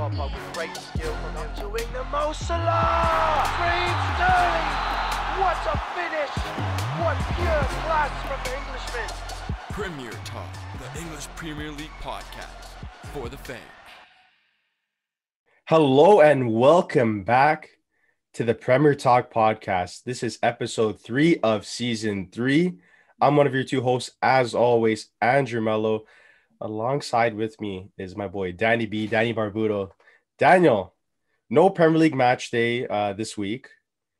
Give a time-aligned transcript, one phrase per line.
[0.00, 1.50] Pogba with great skill from him.
[1.56, 3.44] Doing the Mo Salah!
[3.60, 4.70] Raheem Sterling!
[5.42, 6.34] What a finish!
[7.02, 9.10] What pure class from the Englishman!
[9.72, 12.48] Premier Talk, the English Premier League podcast
[13.12, 13.60] for the fan.
[15.66, 17.68] Hello and welcome back
[18.32, 20.04] to the Premier Talk podcast.
[20.04, 22.78] This is episode three of season three.
[23.20, 26.04] I'm one of your two hosts, as always, Andrew Mello.
[26.60, 29.90] Alongside with me is my boy Danny B, Danny Barbudo.
[30.38, 30.94] Daniel,
[31.48, 33.68] no Premier League match day uh, this week.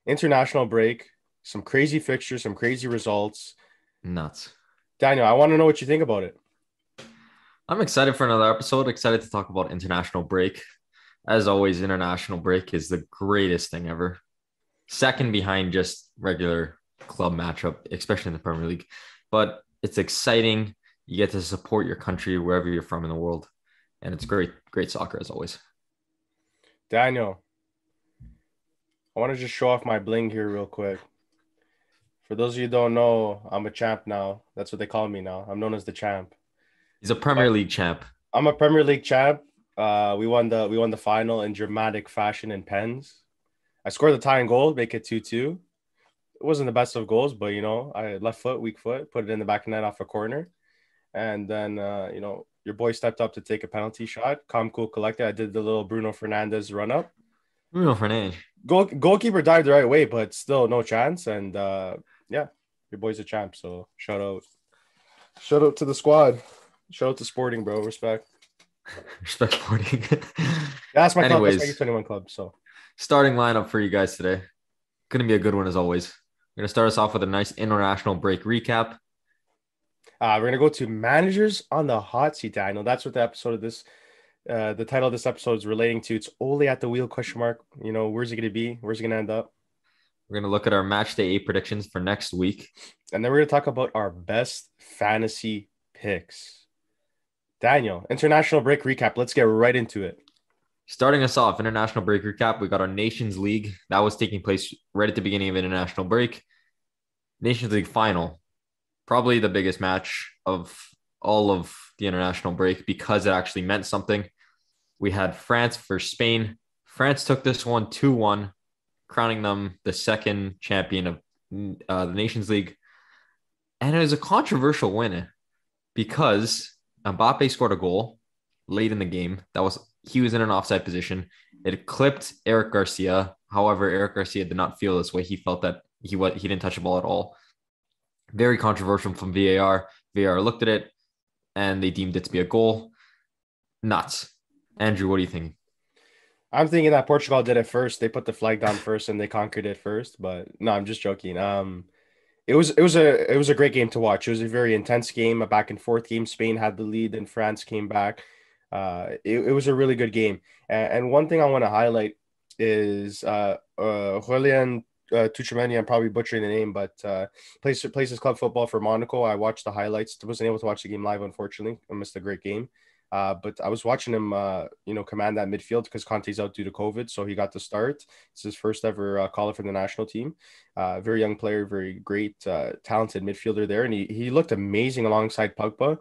[0.07, 1.11] International break,
[1.43, 3.55] some crazy fixtures, some crazy results.
[4.03, 4.55] Nuts.
[4.99, 6.37] Daniel, I want to know what you think about it.
[7.69, 8.89] I'm excited for another episode.
[8.89, 10.63] Excited to talk about international break.
[11.29, 14.19] As always, international break is the greatest thing ever.
[14.89, 18.87] Second behind just regular club matchup, especially in the Premier League.
[19.31, 20.75] But it's exciting.
[21.11, 23.49] You get to support your country wherever you're from in the world.
[24.01, 25.59] And it's great, great soccer as always.
[26.89, 27.43] Daniel,
[29.17, 31.01] I want to just show off my bling here real quick.
[32.29, 34.43] For those of you who don't know, I'm a champ now.
[34.55, 35.45] That's what they call me now.
[35.51, 36.33] I'm known as the champ.
[37.01, 38.05] He's a Premier League champ.
[38.33, 39.43] I'm a Premier League champ.
[39.77, 43.17] Uh, we won the we won the final in dramatic fashion in pens.
[43.85, 45.59] I scored the tying goal, make it two two.
[46.41, 49.25] It wasn't the best of goals, but you know, I left foot, weak foot, put
[49.25, 50.51] it in the back of net off a corner,
[51.15, 54.41] and then uh, you know your boy stepped up to take a penalty shot.
[54.49, 55.27] Calm, cool, collected.
[55.27, 57.11] I did the little Bruno Fernandes run up.
[57.73, 58.35] Bruno Fernandes.
[58.67, 61.27] Goal, goalkeeper dived the right way, but still no chance.
[61.27, 61.97] And uh,
[62.29, 62.47] yeah,
[62.91, 63.57] your boy's a champ.
[63.57, 64.43] So shout out,
[65.41, 66.43] shout out to the squad.
[66.91, 67.81] Shout out to Sporting, bro.
[67.83, 68.29] Respect.
[69.21, 70.03] Respect Sporting.
[70.93, 71.59] Yeah, that's my Anyways.
[71.59, 71.69] club.
[71.69, 72.31] That's my 21 club.
[72.33, 72.55] So
[72.97, 74.43] Starting lineup for you guys today.
[75.09, 76.13] Gonna be a good one as always.
[76.57, 78.99] We're gonna start us off with a nice international break recap.
[80.21, 82.85] Uh, we're gonna go to managers on the hot seat, Daniel.
[82.85, 83.85] That's what the episode of this,
[84.49, 86.17] uh, the title of this episode is relating to.
[86.17, 87.65] It's only at the wheel question mark.
[87.83, 88.79] You know, where's it gonna be?
[88.81, 89.53] Where's it gonna end up?
[90.29, 92.69] We're gonna look at our match day eight predictions for next week.
[93.13, 96.67] And then we're gonna talk about our best fantasy picks.
[97.61, 99.17] Daniel, international break recap.
[99.17, 100.19] Let's get right into it.
[100.87, 102.61] Starting us off, international break recap.
[102.61, 106.07] We got our Nations League that was taking place right at the beginning of international
[106.07, 106.43] break.
[107.41, 108.40] Nations League final,
[109.11, 110.73] probably the biggest match of
[111.21, 114.25] all of the international break because it actually meant something.
[115.01, 116.59] We had France versus Spain.
[116.85, 118.53] France took this one 2 1,
[119.09, 121.19] crowning them the second champion of
[121.89, 122.77] uh, the Nations League.
[123.81, 125.27] And it was a controversial win
[125.97, 126.73] because
[127.05, 128.21] Mbappe scored a goal
[128.69, 129.41] late in the game.
[129.55, 129.77] That was
[130.09, 131.29] he was in an offside position.
[131.65, 133.35] It clipped Eric Garcia.
[133.51, 135.25] However, Eric Garcia did not feel this way.
[135.25, 137.35] He felt that he was he didn't touch the ball at all.
[138.33, 139.89] Very controversial from VAR.
[140.15, 140.91] VAR looked at it
[141.57, 142.91] and they deemed it to be a goal.
[143.83, 144.31] Nuts.
[144.79, 145.55] Andrew, what do you think?
[146.53, 148.01] I'm thinking that Portugal did it first.
[148.01, 150.21] They put the flag down first and they conquered it first.
[150.21, 151.39] But no, I'm just joking.
[151.39, 151.85] Um,
[152.47, 154.27] it was it was a it was a great game to watch.
[154.27, 156.27] It was a very intense game, a back and forth game.
[156.27, 158.25] Spain had the lead, and France came back.
[158.73, 160.41] Uh, it, it was a really good game.
[160.69, 162.17] And, and one thing I want to highlight
[162.59, 165.79] is uh, uh, Julian uh, Tchouaméni.
[165.79, 167.27] I'm probably butchering the name, but uh,
[167.63, 169.23] plays plays his club football for Monaco.
[169.23, 170.19] I watched the highlights.
[170.25, 171.79] wasn't able to watch the game live, unfortunately.
[171.91, 172.69] I missed a great game.
[173.13, 176.55] Uh, but I was watching him, uh, you know, command that midfield because Kanté's out
[176.55, 178.05] due to COVID, so he got to start.
[178.33, 180.37] It's his first ever uh, call for the national team.
[180.77, 185.07] Uh, very young player, very great, uh, talented midfielder there, and he he looked amazing
[185.07, 185.99] alongside Pogba.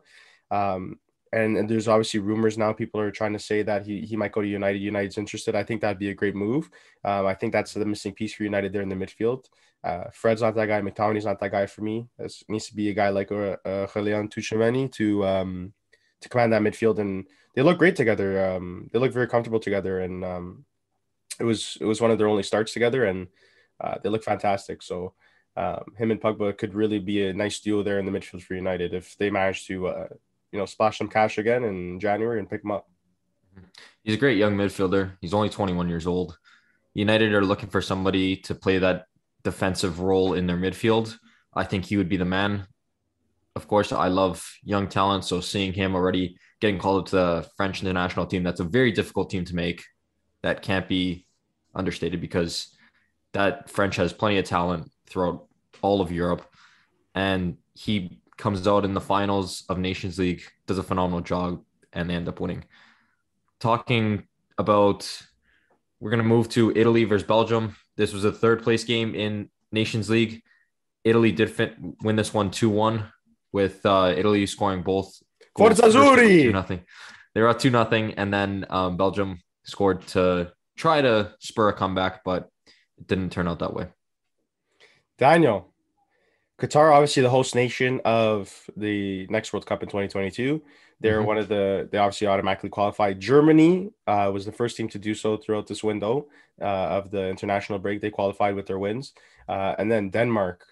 [0.51, 0.99] Um,
[1.31, 2.73] and, there's obviously rumors now.
[2.73, 4.79] People are trying to say that he, he might go to United.
[4.79, 5.55] United's interested.
[5.55, 6.69] I think that'd be a great move.
[7.03, 9.45] Um, I think that's the missing piece for United there in the midfield.
[9.83, 10.81] Uh, Fred's not that guy.
[10.81, 12.07] McTominay's not that guy for me.
[12.17, 15.73] It needs to be a guy like uh, uh, Julian Tchouaméni to um,
[16.21, 17.25] to command that midfield, and
[17.55, 18.55] they look great together.
[18.55, 20.65] Um, they look very comfortable together, and um,
[21.39, 23.27] it was it was one of their only starts together, and
[23.79, 24.81] uh, they look fantastic.
[24.81, 25.13] So
[25.55, 28.55] um, him and Pogba could really be a nice duo there in the midfield for
[28.55, 30.07] United if they manage to uh,
[30.51, 32.87] you know splash some cash again in January and pick him up.
[34.03, 35.17] He's a great young midfielder.
[35.21, 36.37] He's only 21 years old.
[36.93, 39.05] United are looking for somebody to play that
[39.43, 41.15] defensive role in their midfield.
[41.53, 42.65] I think he would be the man.
[43.55, 45.25] Of course, I love young talent.
[45.25, 48.91] So seeing him already getting called up to the French international team, that's a very
[48.91, 49.83] difficult team to make.
[50.41, 51.25] That can't be
[51.75, 52.75] understated because
[53.33, 55.47] that French has plenty of talent throughout
[55.81, 56.45] all of Europe.
[57.15, 61.61] And he comes out in the finals of Nations League, does a phenomenal job,
[61.93, 62.63] and they end up winning.
[63.59, 64.23] Talking
[64.57, 65.07] about,
[65.99, 67.75] we're going to move to Italy versus Belgium.
[67.97, 70.41] This was a third place game in Nations League.
[71.03, 73.03] Italy did fit, win this one 2 1
[73.51, 75.21] with uh, Italy scoring both.
[75.55, 76.51] Forza Azzurri!
[76.51, 76.81] Nothing.
[77.35, 81.73] They were up two nothing, and then um, Belgium scored to try to spur a
[81.73, 82.49] comeback, but
[82.97, 83.87] it didn't turn out that way.
[85.17, 85.73] Daniel,
[86.59, 90.61] Qatar, obviously the host nation of the next World Cup in 2022.
[90.99, 91.25] They're Mhm.
[91.25, 93.19] one of the they obviously automatically qualified.
[93.19, 96.27] Germany uh, was the first team to do so throughout this window
[96.61, 96.65] uh,
[96.97, 98.01] of the international break.
[98.01, 99.13] They qualified with their wins,
[99.47, 100.65] uh, and then Denmark.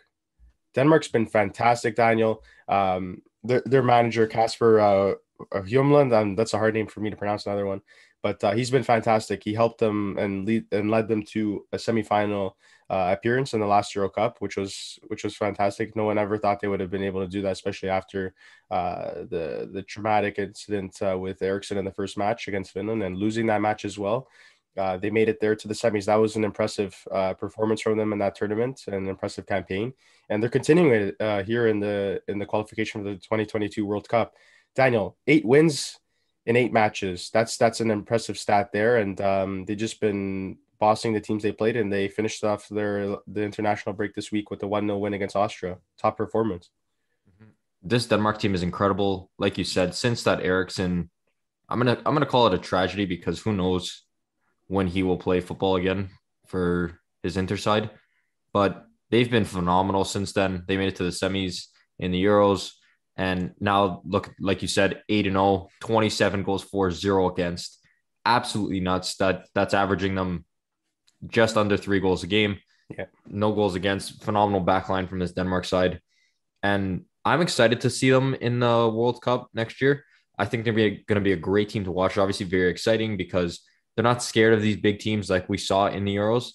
[0.76, 2.44] Denmark's been fantastic, Daniel.
[2.68, 5.16] Um, their, their manager Kasper uh,
[5.54, 7.46] Hjulmand, and that's a hard name for me to pronounce.
[7.46, 7.82] Another one,
[8.22, 9.44] but uh, he's been fantastic.
[9.44, 12.54] He helped them and lead and led them to a semifinal
[12.90, 15.96] uh, appearance in the last Euro Cup, which was which was fantastic.
[15.96, 18.34] No one ever thought they would have been able to do that, especially after
[18.72, 23.18] uh, the the traumatic incident uh, with Eriksen in the first match against Finland and
[23.18, 24.28] losing that match as well.
[24.78, 26.06] Uh, they made it there to the semis.
[26.06, 29.94] That was an impressive uh, performance from them in that tournament, an impressive campaign.
[30.30, 34.08] And they're continuing it uh, here in the in the qualification for the 2022 World
[34.08, 34.36] Cup.
[34.76, 36.00] Daniel, eight wins
[36.46, 37.30] in eight matches.
[37.34, 41.52] That's that's an impressive stat there, and um, they've just been bossing the teams they
[41.52, 44.98] played, and they finished off their the international break this week with a one 0
[44.98, 45.78] win against Austria.
[45.98, 46.70] Top performance.
[47.30, 47.52] Mm-hmm.
[47.84, 49.30] This Denmark team is incredible.
[49.38, 51.10] Like you said, since that Eriksen,
[51.70, 54.04] I'm gonna I'm gonna call it a tragedy because who knows
[54.68, 56.10] when he will play football again
[56.46, 57.90] for his Inter side.
[58.54, 60.64] But they've been phenomenal since then.
[60.68, 61.68] They made it to the semis
[62.00, 62.72] in the Euros.
[63.16, 67.80] And now look, like you said, 8 and 0, 27 goals for, zero against.
[68.26, 69.16] Absolutely nuts.
[69.16, 70.46] That that's averaging them
[71.26, 72.58] just under three goals a game.
[72.96, 73.06] Yeah.
[73.28, 74.24] No goals against.
[74.24, 76.00] Phenomenal backline from this Denmark side.
[76.64, 80.04] And I'm excited to see them in the World Cup next year.
[80.38, 82.18] I think they're going to be a great team to watch.
[82.18, 83.62] Obviously, very exciting because
[83.96, 86.52] they're not scared of these big teams like we saw in the Euros.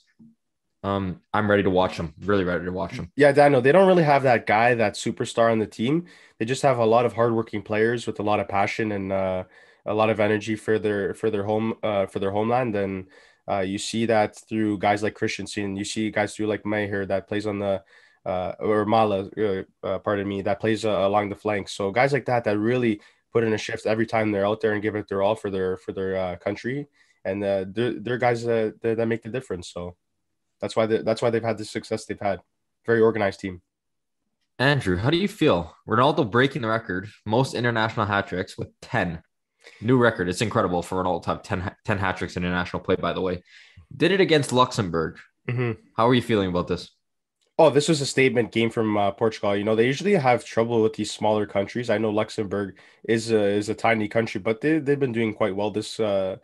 [0.84, 2.14] Um, I'm ready to watch them.
[2.20, 3.10] Really ready to watch them.
[3.16, 6.06] Yeah, Daniel, they don't really have that guy, that superstar on the team.
[6.38, 9.44] They just have a lot of hardworking players with a lot of passion and uh,
[9.86, 12.74] a lot of energy for their for their home uh, for their homeland.
[12.74, 13.06] And
[13.50, 15.76] uh, you see that through guys like Christensen.
[15.76, 17.82] You see guys through like Maher that plays on the
[18.24, 21.72] uh, or Mala, uh, uh, pardon me, that plays uh, along the flanks.
[21.72, 23.00] So guys like that that really
[23.32, 25.50] put in a shift every time they're out there and give it their all for
[25.50, 26.86] their for their uh, country.
[27.24, 29.68] And they're, they're guys that, that make the difference.
[29.68, 29.96] So
[30.60, 32.40] that's why that's why they've had the success they've had.
[32.86, 33.62] Very organized team.
[34.58, 35.74] Andrew, how do you feel?
[35.88, 39.22] Ronaldo breaking the record, most international hat tricks with 10.
[39.80, 40.28] New record.
[40.28, 43.20] It's incredible for Ronaldo to have 10, 10 hat tricks in international play, by the
[43.20, 43.42] way.
[43.96, 45.18] Did it against Luxembourg.
[45.48, 45.80] Mm-hmm.
[45.96, 46.90] How are you feeling about this?
[47.58, 49.54] Oh, this was a statement game from uh, Portugal.
[49.54, 51.90] You know, they usually have trouble with these smaller countries.
[51.90, 55.54] I know Luxembourg is a, is a tiny country, but they, they've been doing quite
[55.54, 56.36] well this uh,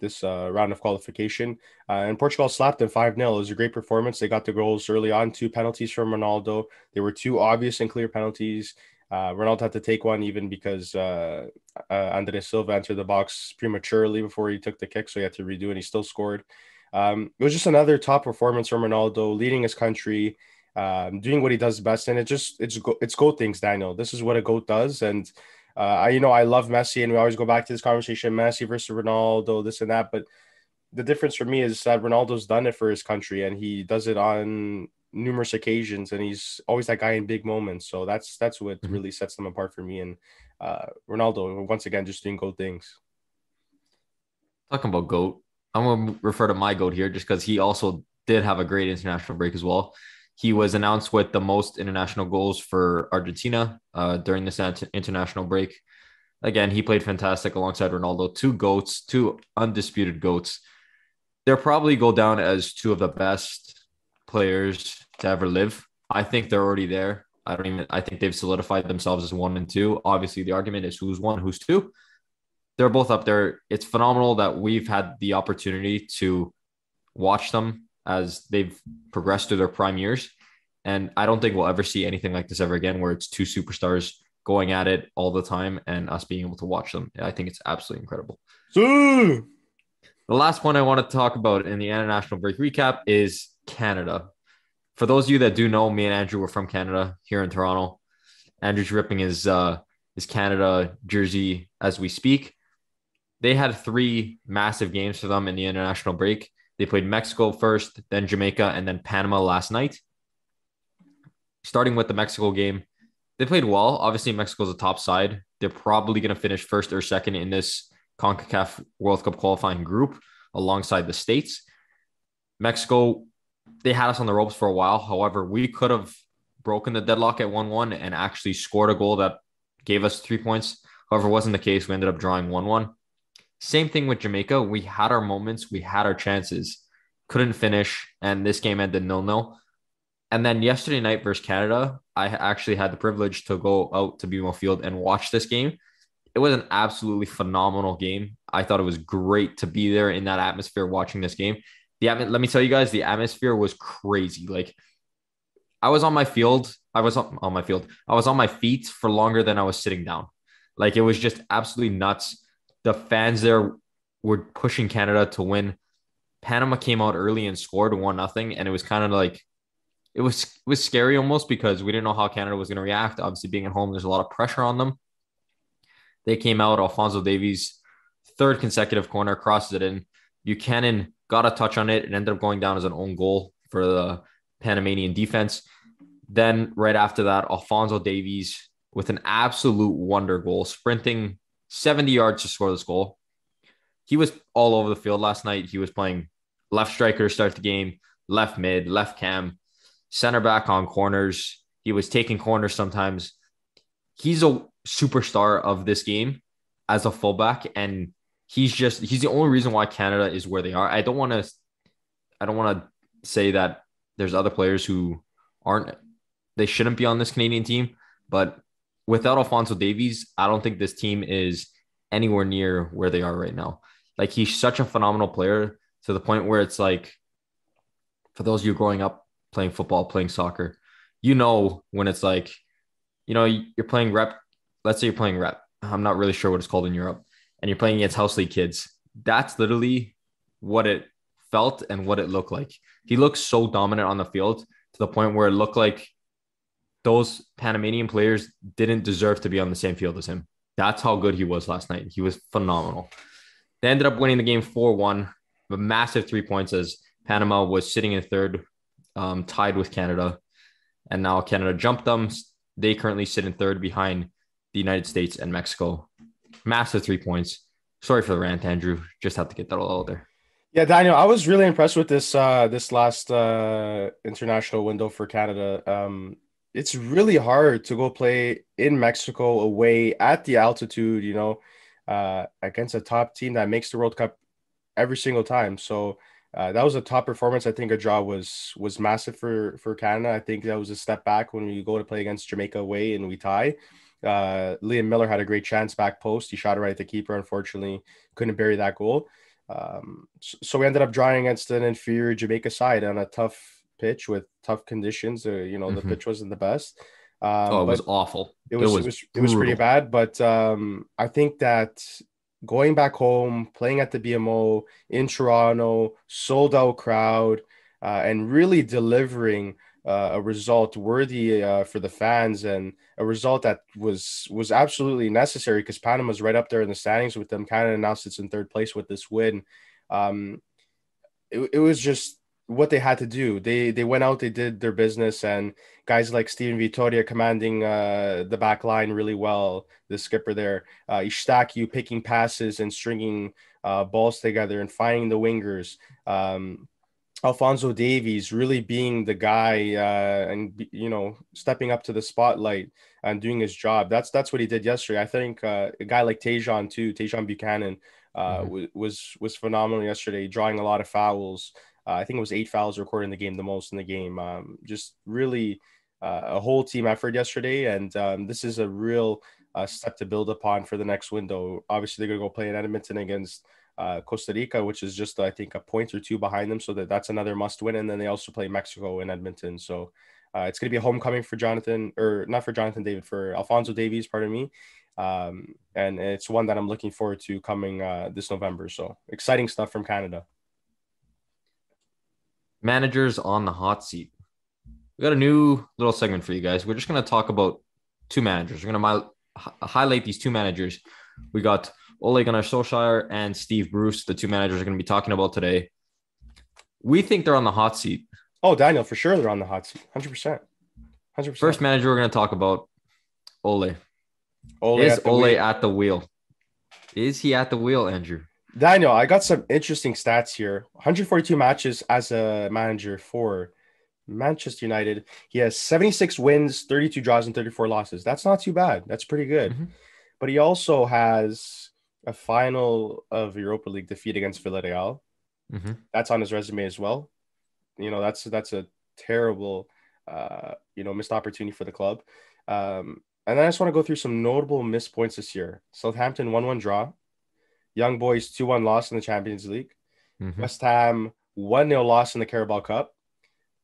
[0.00, 1.58] this uh, round of qualification.
[1.88, 3.34] Uh, and Portugal slapped them 5 0.
[3.34, 4.18] It was a great performance.
[4.18, 6.64] They got the goals early on, two penalties from Ronaldo.
[6.92, 8.74] They were two obvious and clear penalties.
[9.10, 11.46] Uh, Ronaldo had to take one even because uh,
[11.90, 15.32] uh, Andres Silva entered the box prematurely before he took the kick, so he had
[15.34, 15.76] to redo it.
[15.76, 16.42] He still scored.
[16.92, 20.36] Um, it was just another top performance from Ronaldo, leading his country,
[20.74, 23.94] um, doing what he does best, and it just it's go- it's goat things, Daniel.
[23.94, 25.30] This is what a goat does, and
[25.76, 28.34] uh, I you know I love Messi, and we always go back to this conversation:
[28.34, 30.10] Messi versus Ronaldo, this and that.
[30.10, 30.24] But
[30.92, 34.06] the difference for me is that Ronaldo's done it for his country, and he does
[34.06, 37.88] it on numerous occasions, and he's always that guy in big moments.
[37.88, 38.92] So that's that's what Mhm.
[38.92, 40.00] really sets them apart for me.
[40.00, 40.16] And
[40.60, 42.98] uh, Ronaldo, once again, just doing goat things.
[44.70, 45.42] Talking about GOAT,
[45.74, 48.64] I'm going to refer to my GOAT here just because he also did have a
[48.64, 49.94] great international break as well.
[50.34, 54.60] He was announced with the most international goals for Argentina uh, during this
[54.92, 55.80] international break.
[56.42, 58.34] Again, he played fantastic alongside Ronaldo.
[58.34, 60.60] Two GOATs, two undisputed GOATs.
[61.44, 63.86] They'll probably go down as two of the best
[64.26, 65.86] players to ever live.
[66.10, 67.26] I think they're already there.
[67.44, 70.00] I don't even, I think they've solidified themselves as one and two.
[70.04, 71.92] Obviously, the argument is who's one, who's two
[72.76, 73.60] they're both up there.
[73.70, 76.52] It's phenomenal that we've had the opportunity to
[77.14, 78.78] watch them as they've
[79.12, 80.30] progressed through their prime years.
[80.84, 83.42] And I don't think we'll ever see anything like this ever again, where it's two
[83.42, 87.10] superstars going at it all the time and us being able to watch them.
[87.18, 88.38] I think it's absolutely incredible.
[88.70, 88.82] So,
[90.28, 94.28] The last one I want to talk about in the international break recap is Canada.
[94.96, 97.50] For those of you that do know, me and Andrew were from Canada here in
[97.50, 98.00] Toronto.
[98.62, 99.78] Andrew's ripping his uh,
[100.14, 102.54] his Canada jersey as we speak.
[103.42, 106.50] They had three massive games for them in the international break.
[106.78, 110.00] They played Mexico first, then Jamaica, and then Panama last night.
[111.64, 112.84] Starting with the Mexico game,
[113.38, 113.96] they played well.
[113.98, 115.42] Obviously, Mexico's a top side.
[115.60, 120.18] They're probably going to finish first or second in this CONCACAF World Cup qualifying group
[120.54, 121.62] alongside the States.
[122.58, 123.24] Mexico,
[123.82, 124.98] they had us on the ropes for a while.
[124.98, 126.14] However, we could have
[126.62, 129.38] broken the deadlock at 1 1 and actually scored a goal that
[129.84, 130.84] gave us three points.
[131.10, 131.86] However, wasn't the case.
[131.86, 132.90] We ended up drawing 1 1.
[133.60, 134.62] Same thing with Jamaica.
[134.62, 136.82] We had our moments, we had our chances,
[137.28, 139.56] couldn't finish, and this game ended nil nil.
[140.30, 144.26] And then yesterday night versus Canada, I actually had the privilege to go out to
[144.26, 145.78] BMO Field and watch this game.
[146.34, 148.36] It was an absolutely phenomenal game.
[148.52, 151.56] I thought it was great to be there in that atmosphere watching this game.
[152.00, 154.46] The let me tell you guys, the atmosphere was crazy.
[154.46, 154.74] Like
[155.80, 158.46] I was on my field, I was on, on my field, I was on my
[158.46, 160.26] feet for longer than I was sitting down.
[160.76, 162.44] Like it was just absolutely nuts.
[162.84, 163.72] The fans there
[164.22, 165.76] were pushing Canada to win.
[166.42, 169.42] Panama came out early and scored one nothing, and it was kind of like
[170.14, 172.82] it was it was scary almost because we didn't know how Canada was going to
[172.82, 173.20] react.
[173.20, 174.98] Obviously, being at home, there's a lot of pressure on them.
[176.24, 176.78] They came out.
[176.78, 177.80] Alphonso Davies,
[178.38, 180.06] third consecutive corner, crosses it in.
[180.44, 182.04] Buchanan got a touch on it.
[182.04, 184.22] It ended up going down as an own goal for the
[184.60, 185.62] Panamanian defense.
[186.28, 192.48] Then right after that, Alphonso Davies with an absolute wonder goal, sprinting 70 yards to
[192.48, 193.18] score this goal.
[194.06, 195.66] He was all over the field last night.
[195.66, 196.28] He was playing
[196.70, 199.58] left striker start the game, left mid, left cam
[200.10, 201.62] center back on corners.
[201.84, 203.34] He was taking corners sometimes.
[204.14, 206.40] He's a superstar of this game
[206.88, 208.12] as a fullback, and
[208.46, 210.88] he's just he's the only reason why Canada is where they are.
[210.88, 211.50] I don't want to
[212.40, 213.82] I don't want to say that
[214.18, 215.22] there's other players who
[215.64, 215.94] aren't
[216.56, 217.96] they shouldn't be on this Canadian team,
[218.28, 218.58] but
[219.06, 221.68] without Alphonso Davies, I don't think this team is
[222.10, 223.80] anywhere near where they are right now.
[224.16, 227.12] Like he's such a phenomenal player to the point where it's like
[228.34, 230.78] for those of you growing up playing football, playing soccer,
[231.20, 232.50] you know when it's like,
[233.26, 234.38] you know, you're playing rep.
[234.84, 235.60] Let's say you're playing rep.
[235.82, 237.22] I'm not really sure what it's called in Europe,
[237.60, 238.90] and you're playing against house league kids.
[239.22, 240.14] That's literally
[240.60, 241.06] what it
[241.50, 242.72] felt and what it looked like.
[243.04, 246.08] He looked so dominant on the field to the point where it looked like
[247.04, 250.46] those Panamanian players didn't deserve to be on the same field as him.
[250.76, 252.08] That's how good he was last night.
[252.10, 253.08] He was phenomenal.
[253.80, 255.28] They ended up winning the game 4 1,
[255.70, 258.64] a massive three points as Panama was sitting in third
[259.14, 260.38] um, tied with Canada,
[261.10, 262.28] and now Canada jumped them.
[262.76, 264.28] They currently sit in third behind
[264.72, 266.08] the United States and Mexico.
[266.64, 267.60] Massive three points.
[268.02, 269.02] Sorry for the rant, Andrew.
[269.22, 270.28] Just have to get that all out there.
[270.72, 275.26] Yeah, Daniel, I was really impressed with this uh, this last uh, international window for
[275.26, 275.82] Canada.
[275.90, 276.36] Um,
[276.74, 281.60] it's really hard to go play in Mexico away at the altitude, you know,
[282.06, 284.38] uh, against a top team that makes the World Cup
[284.98, 285.78] every single time.
[285.78, 286.18] So
[286.52, 287.66] uh, that was a top performance.
[287.66, 290.34] I think a draw was was massive for for Canada.
[290.34, 293.14] I think that was a step back when we go to play against Jamaica away
[293.14, 293.76] and we tie.
[294.24, 296.50] Uh, Liam Millar had a great chance back post.
[296.50, 297.36] He shot it right at the keeper.
[297.36, 298.02] Unfortunately,
[298.34, 299.28] couldn't bury that goal.
[299.68, 304.28] Um, so, we ended up drawing against an inferior Jamaica side on a tough pitch
[304.28, 305.44] with tough conditions.
[305.46, 305.96] Uh, you know, mm-hmm.
[305.96, 307.00] the pitch wasn't the best.
[307.42, 308.54] Um, oh, it was awful.
[308.70, 310.10] It was, it was, it was, it was pretty bad.
[310.10, 312.02] But um, I think that
[312.64, 317.60] going back home, playing at the BMO in Toronto, sold out crowd,
[318.02, 323.62] uh, and really delivering uh, a result worthy uh, for the fans and a result
[323.62, 327.66] that was was absolutely necessary because Panama's right up there in the standings with them.
[327.66, 329.64] Canada now sits in third place with this win.
[330.08, 330.62] Um,
[331.50, 333.58] it, it was just what they had to do.
[333.58, 335.74] They they went out, they did their business, and
[336.06, 339.86] guys like Steven Vitória commanding uh, the back line really well.
[340.08, 345.38] The skipper there, uh, Eustaquio picking passes and stringing uh, balls together and finding the
[345.38, 345.96] wingers.
[346.28, 346.86] Um,
[347.46, 352.90] Alphonso Davies really being the guy uh, and you know stepping up to the spotlight
[353.22, 354.10] and doing his job.
[354.10, 355.20] That's that's what he did yesterday.
[355.20, 357.98] I think uh, a guy like Tajon too, Tajon Buchanan,
[358.34, 358.86] uh, mm-hmm.
[358.98, 361.72] was was phenomenal yesterday, drawing a lot of fouls.
[362.04, 364.04] Uh, I think it was eight fouls recorded in the game, the most in the
[364.04, 364.40] game.
[364.40, 365.80] Um, just really
[366.20, 369.40] uh, a whole team effort yesterday, and um, this is a real
[369.76, 371.84] uh, step to build upon for the next window.
[371.88, 373.64] Obviously, they're going to go play in Edmonton against
[373.98, 376.92] uh, Costa Rica, which is just I think a point or two behind them, so
[376.94, 377.96] that that's another must win.
[377.96, 380.12] And then they also play Mexico in Edmonton, so
[380.54, 383.54] uh, it's going to be a homecoming for Jonathan, or not for Jonathan David, for
[383.54, 384.70] Alphonso Davies, pardon me.
[385.18, 388.88] Um, and it's one that I'm looking forward to coming uh, this November.
[388.88, 390.44] So exciting stuff from Canada
[392.86, 394.32] managers on the hot seat.
[395.18, 396.86] We got a new little segment for you guys.
[396.86, 397.80] We're just going to talk about
[398.28, 398.84] two managers.
[398.84, 399.30] We're going to
[399.82, 401.00] highlight these two managers.
[401.52, 405.06] We got Ole Gunnar Solskjaer and Steve Bruce, the two managers are going to be
[405.06, 405.90] talking about today.
[407.02, 408.26] We think they're on the hot seat.
[408.62, 410.02] Oh, Daniel, for sure they're on the hot seat.
[410.14, 410.58] 100%.
[411.38, 411.58] 100%.
[411.58, 412.88] First manager we're going to talk about,
[413.62, 413.94] Ole.
[414.82, 415.60] Ole Is at Ole wheel.
[415.60, 416.28] at the wheel?
[417.14, 418.42] Is he at the wheel, Andrew?
[418.76, 420.86] Daniel, I got some interesting stats here.
[420.92, 423.72] 142 matches as a manager for
[424.26, 425.24] Manchester United.
[425.48, 428.24] He has 76 wins, 32 draws, and 34 losses.
[428.24, 429.04] That's not too bad.
[429.06, 429.72] That's pretty good.
[429.72, 429.84] Mm-hmm.
[430.40, 431.90] But he also has
[432.26, 435.20] a final of Europa League defeat against Villarreal.
[435.70, 437.30] hmm That's on his resume as well.
[437.98, 439.88] You know, that's that's a terrible,
[440.28, 442.22] uh, you know, missed opportunity for the club.
[442.68, 445.82] Um, and then I just want to go through some notable missed points this year.
[445.92, 447.12] Southampton one-one draw.
[447.94, 449.92] Young Boys two-one loss in the Champions League.
[450.38, 453.14] hmm West Ham 1 0 loss in the Carabao Cup.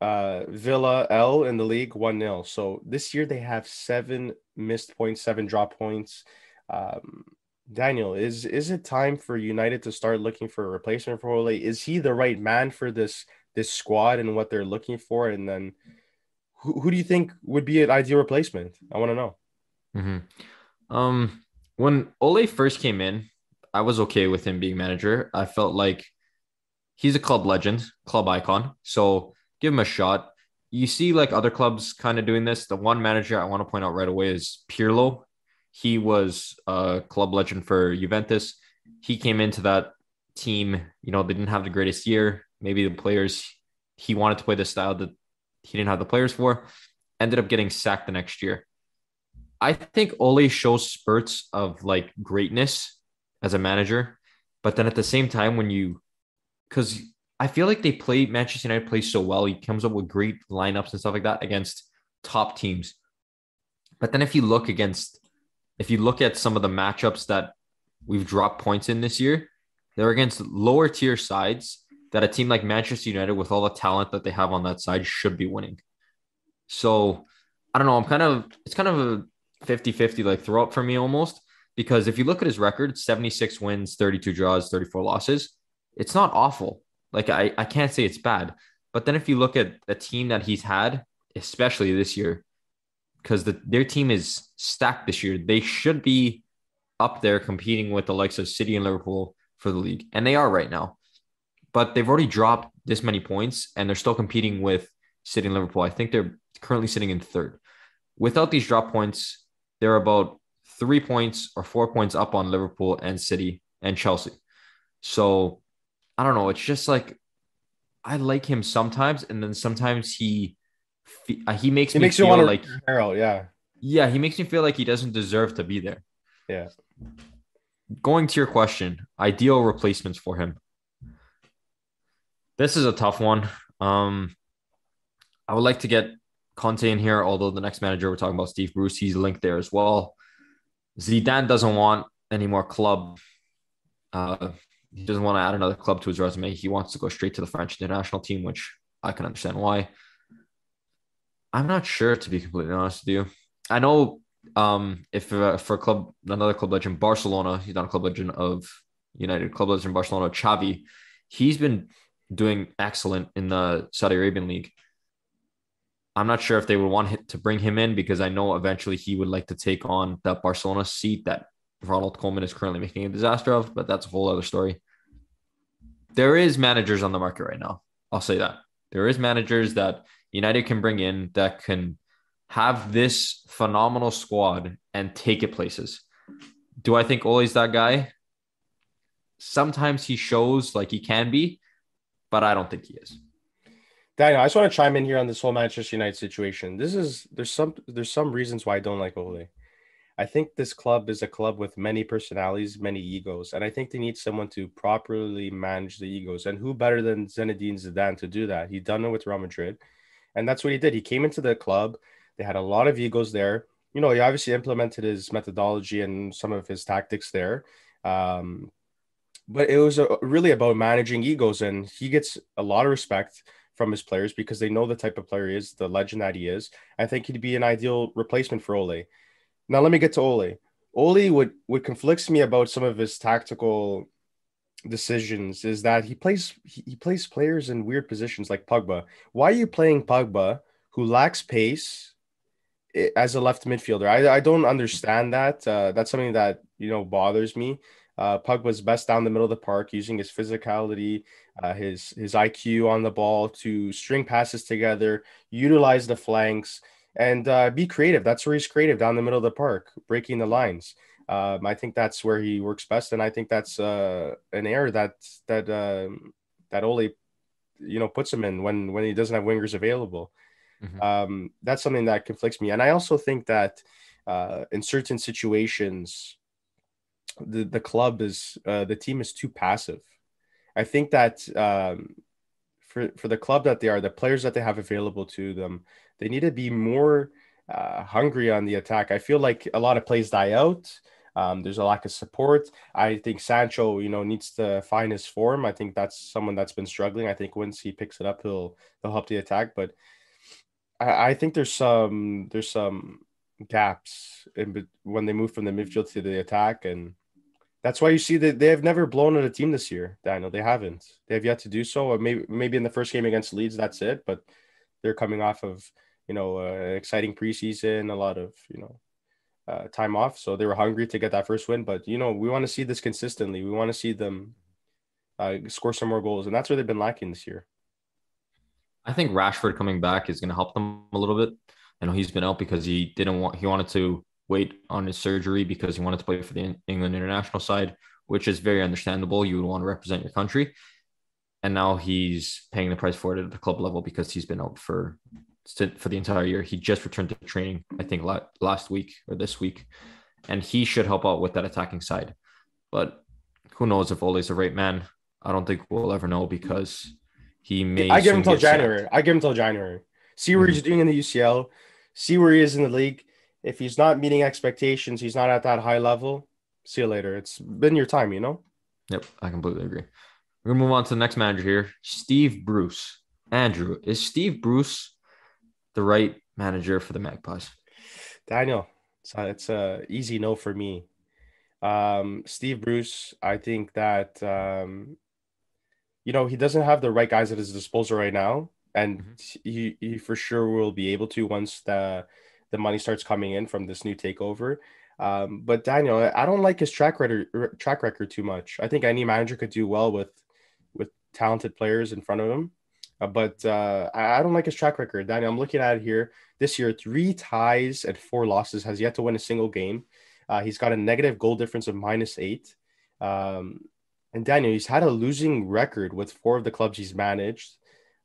[0.00, 2.42] Uh, Villa L in the league 1 0.
[2.42, 6.24] So this year they have seven missed points, seven drop points.
[6.68, 7.24] Um,
[7.70, 11.48] Daniel, is is it time for United to start looking for a replacement for Ole?
[11.48, 15.28] Is he the right man for this this squad and what they're looking for?
[15.28, 15.72] And then
[16.62, 18.72] who, who do you think would be an ideal replacement?
[18.92, 19.36] I want to know.
[19.94, 20.18] hmm
[20.90, 21.42] Um,
[21.76, 23.28] when Ole first came in,
[23.72, 25.30] I was okay with him being manager.
[25.32, 26.04] I felt like
[26.96, 28.72] he's a club legend, club icon.
[28.82, 30.30] So give him a shot.
[30.70, 32.66] You see, like other clubs kind of doing this.
[32.66, 35.24] The one manager I want to point out right away is Pirlo.
[35.72, 38.54] He was a club legend for Juventus.
[39.00, 39.92] He came into that
[40.36, 42.44] team, you know, they didn't have the greatest year.
[42.60, 43.50] Maybe the players
[43.96, 45.10] he wanted to play the style that
[45.62, 46.64] he didn't have the players for.
[47.20, 48.66] Ended up getting sacked the next year.
[49.60, 52.98] I think Ole shows spurts of like greatness
[53.42, 54.18] as a manager,
[54.62, 56.00] but then at the same time, when you,
[56.68, 57.00] because
[57.38, 60.36] I feel like they play Manchester United plays so well, he comes up with great
[60.50, 61.88] lineups and stuff like that against
[62.24, 62.94] top teams.
[64.00, 65.20] But then if you look against,
[65.82, 67.54] if you look at some of the matchups that
[68.06, 69.48] we've dropped points in this year,
[69.96, 74.12] they're against lower tier sides that a team like Manchester United, with all the talent
[74.12, 75.80] that they have on that side, should be winning.
[76.68, 77.26] So
[77.74, 77.96] I don't know.
[77.96, 79.24] I'm kind of, it's kind of a
[79.64, 81.40] 50 50 like throw up for me almost
[81.76, 85.50] because if you look at his record 76 wins 32 draws 34 losses
[85.96, 88.54] it's not awful like I, I can't say it's bad
[88.92, 91.04] but then if you look at the team that he's had
[91.36, 92.44] especially this year
[93.22, 96.42] because the, their team is stacked this year they should be
[97.00, 100.36] up there competing with the likes of city and liverpool for the league and they
[100.36, 100.96] are right now
[101.72, 104.88] but they've already dropped this many points and they're still competing with
[105.24, 107.58] city and liverpool i think they're currently sitting in third
[108.18, 109.44] without these drop points
[109.80, 110.38] they're about
[110.78, 114.32] three points or four points up on Liverpool and City and Chelsea.
[115.00, 115.60] So
[116.16, 116.48] I don't know.
[116.48, 117.18] It's just like
[118.04, 120.56] I like him sometimes, and then sometimes he
[121.26, 123.46] he makes It me makes you feel want to like Harold, yeah.
[123.80, 126.02] yeah, he makes me feel like he doesn't deserve to be there.
[126.48, 126.68] Yeah.
[128.02, 130.56] Going to your question, ideal replacements for him.
[132.58, 133.48] This is a tough one.
[133.80, 134.34] Um,
[135.48, 136.10] I would like to get
[136.56, 139.58] Conte in here, although the next manager we're talking about, Steve Bruce, he's linked there
[139.58, 140.14] as well.
[141.00, 143.18] Zidane doesn't want any more club.
[144.12, 144.50] Uh,
[144.94, 146.54] he doesn't want to add another club to his resume.
[146.54, 149.88] He wants to go straight to the French international team, which I can understand why.
[151.52, 153.26] I'm not sure, to be completely honest with you.
[153.68, 154.20] I know
[154.56, 158.64] um, if uh, for club another club legend, Barcelona, he's not a club legend of
[159.16, 160.84] United, club legend Barcelona, Xavi,
[161.28, 161.88] he's been
[162.34, 164.70] doing excellent in the Saudi Arabian league.
[166.14, 168.96] I'm not sure if they would want to bring him in because I know eventually
[168.96, 171.46] he would like to take on that Barcelona seat that
[171.82, 174.80] Ronald Koeman is currently making a disaster of, but that's a whole other story.
[176.14, 177.82] There is managers on the market right now.
[178.10, 178.56] I'll say that.
[178.92, 181.98] There is managers that United can bring in that can
[182.48, 186.02] have this phenomenal squad and take it places.
[186.80, 188.12] Do I think Ole's that guy?
[189.38, 191.60] Sometimes he shows like he can be,
[192.30, 193.18] but I don't think he is.
[194.16, 196.76] Daniel, I just want to chime in here on this whole Manchester United situation.
[196.76, 199.48] This is there's some there's some reasons why I don't like Ole.
[200.18, 203.90] I think this club is a club with many personalities, many egos, and I think
[203.90, 206.44] they need someone to properly manage the egos.
[206.44, 208.68] And who better than Zinedine Zidane to do that?
[208.68, 209.78] He done it with Real Madrid,
[210.34, 210.94] and that's what he did.
[210.94, 211.96] He came into the club.
[212.36, 213.66] They had a lot of egos there.
[213.92, 217.64] You know, he obviously implemented his methodology and some of his tactics there.
[218.04, 218.70] Um,
[219.48, 223.42] but it was a, really about managing egos, and he gets a lot of respect
[223.74, 226.34] from his players because they know the type of player he is, the legend that
[226.34, 226.70] he is.
[226.98, 229.04] I think he'd be an ideal replacement for Ole.
[229.68, 230.58] Now let me get to Ole.
[230.94, 234.08] Ole would what conflicts me about some of his tactical
[234.88, 239.04] decisions is that he plays he, plays players in weird positions like Pogba.
[239.32, 242.12] Why are you playing Pogba who lacks pace
[243.16, 244.06] as a left midfielder?
[244.08, 245.66] I, I don't understand that.
[245.66, 247.78] Uh, that's something that you know bothers me.
[248.18, 251.24] Uh, Pogba's best down the middle of the park, using his physicality,
[251.62, 256.80] uh, his his IQ on the ball to string passes together, utilize the flanks,
[257.16, 258.24] and uh, be creative.
[258.24, 260.94] That's where he's creative down the middle of the park, breaking the lines.
[261.28, 264.90] Um, I think that's where he works best, and I think that's uh, an error
[264.90, 265.14] that
[265.46, 266.32] that um,
[266.70, 267.10] that Ole,
[267.78, 270.32] you know, puts him in when when he doesn't have wingers available.
[270.82, 271.02] Mhm.
[271.02, 273.82] Um, that's something that conflicts me, and I also think that
[274.26, 276.36] uh, in certain situations,
[277.40, 280.00] the the club is uh, the team is too passive.
[280.74, 282.16] I think that um,
[282.80, 285.84] for for the club that they are, the players that they have available to them,
[286.18, 287.30] they need to be more
[287.68, 289.10] uh, hungry on the attack.
[289.10, 290.92] I feel like a lot of plays die out.
[291.34, 292.68] Um, there's a lack of support.
[292.94, 295.64] I think Sancho, you know, needs to find his form.
[295.64, 297.26] I think that's someone that's been struggling.
[297.26, 299.74] I think once he picks it up, he'll he'll help the attack.
[299.74, 299.94] But
[301.00, 303.20] I, I think there's some there's some
[303.68, 307.14] gaps in when they move from the midfield to the attack, and
[307.82, 310.50] that's why you see that they have never blown at a team this year, Daniel.
[310.50, 311.04] They haven't.
[311.28, 312.18] They have yet to do so.
[312.18, 314.24] Maybe maybe in the first game against Leeds, that's it.
[314.26, 314.44] But
[315.02, 315.90] they're coming off of
[316.28, 319.00] you know uh, exciting preseason, a lot of you know
[319.68, 321.84] uh, time off, so they were hungry to get that first win.
[321.84, 323.62] But you know we want to see this consistently.
[323.64, 324.54] We want to see them
[325.38, 327.66] uh, score some more goals, and that's where they've been lacking this year.
[329.04, 331.54] I think Rashford coming back is going to help them a little bit.
[332.00, 335.16] I know he's been out because he didn't want he wanted to wait on his
[335.16, 339.44] surgery because he wanted to play for the England international side, which is very understandable.
[339.44, 340.74] You would want to represent your country.
[341.62, 344.60] And now he's paying the price for it at the club level because he's been
[344.60, 345.16] out for
[345.98, 346.62] for the entire year.
[346.62, 348.22] He just returned to training, I think,
[348.60, 349.86] last week or this week,
[350.48, 352.34] and he should help out with that attacking side.
[352.90, 353.24] But
[353.76, 355.04] who knows if Ole's the right man?
[355.42, 357.14] I don't think we'll ever know because
[357.62, 358.10] he may.
[358.10, 359.06] I give him until January.
[359.10, 360.00] I give him until January.
[360.36, 360.74] See where mm-hmm.
[360.74, 361.66] he's doing in the UCL.
[362.14, 363.22] See where he is in the league.
[363.62, 366.48] If he's not meeting expectations, he's not at that high level.
[366.84, 367.36] See you later.
[367.36, 368.62] It's been your time, you know.
[369.10, 370.02] Yep, I completely agree.
[370.64, 373.20] We're gonna move on to the next manager here, Steve Bruce.
[373.50, 375.14] Andrew, is Steve Bruce
[375.94, 377.70] the right manager for the Magpies?
[378.46, 378.86] Daniel,
[379.22, 381.06] it's a, it's a easy no for me.
[381.80, 385.16] Um, Steve Bruce, I think that um,
[386.24, 389.68] you know he doesn't have the right guys at his disposal right now, and mm-hmm.
[389.68, 392.26] he, he for sure will be able to once the
[392.70, 394.76] the money starts coming in from this new takeover.
[395.18, 398.78] Um, but Daniel, I don't like his track record track record too much.
[398.80, 400.30] I think any manager could do well with
[400.94, 402.72] with talented players in front of him.
[403.22, 405.28] Uh, but uh, I don't like his track record.
[405.28, 406.32] Daniel, I'm looking at it here.
[406.58, 410.04] This year, three ties and four losses, has yet to win a single game.
[410.48, 412.74] Uh, he's got a negative goal difference of minus eight.
[413.20, 413.82] Um,
[414.34, 417.76] and Daniel, he's had a losing record with four of the clubs he's managed.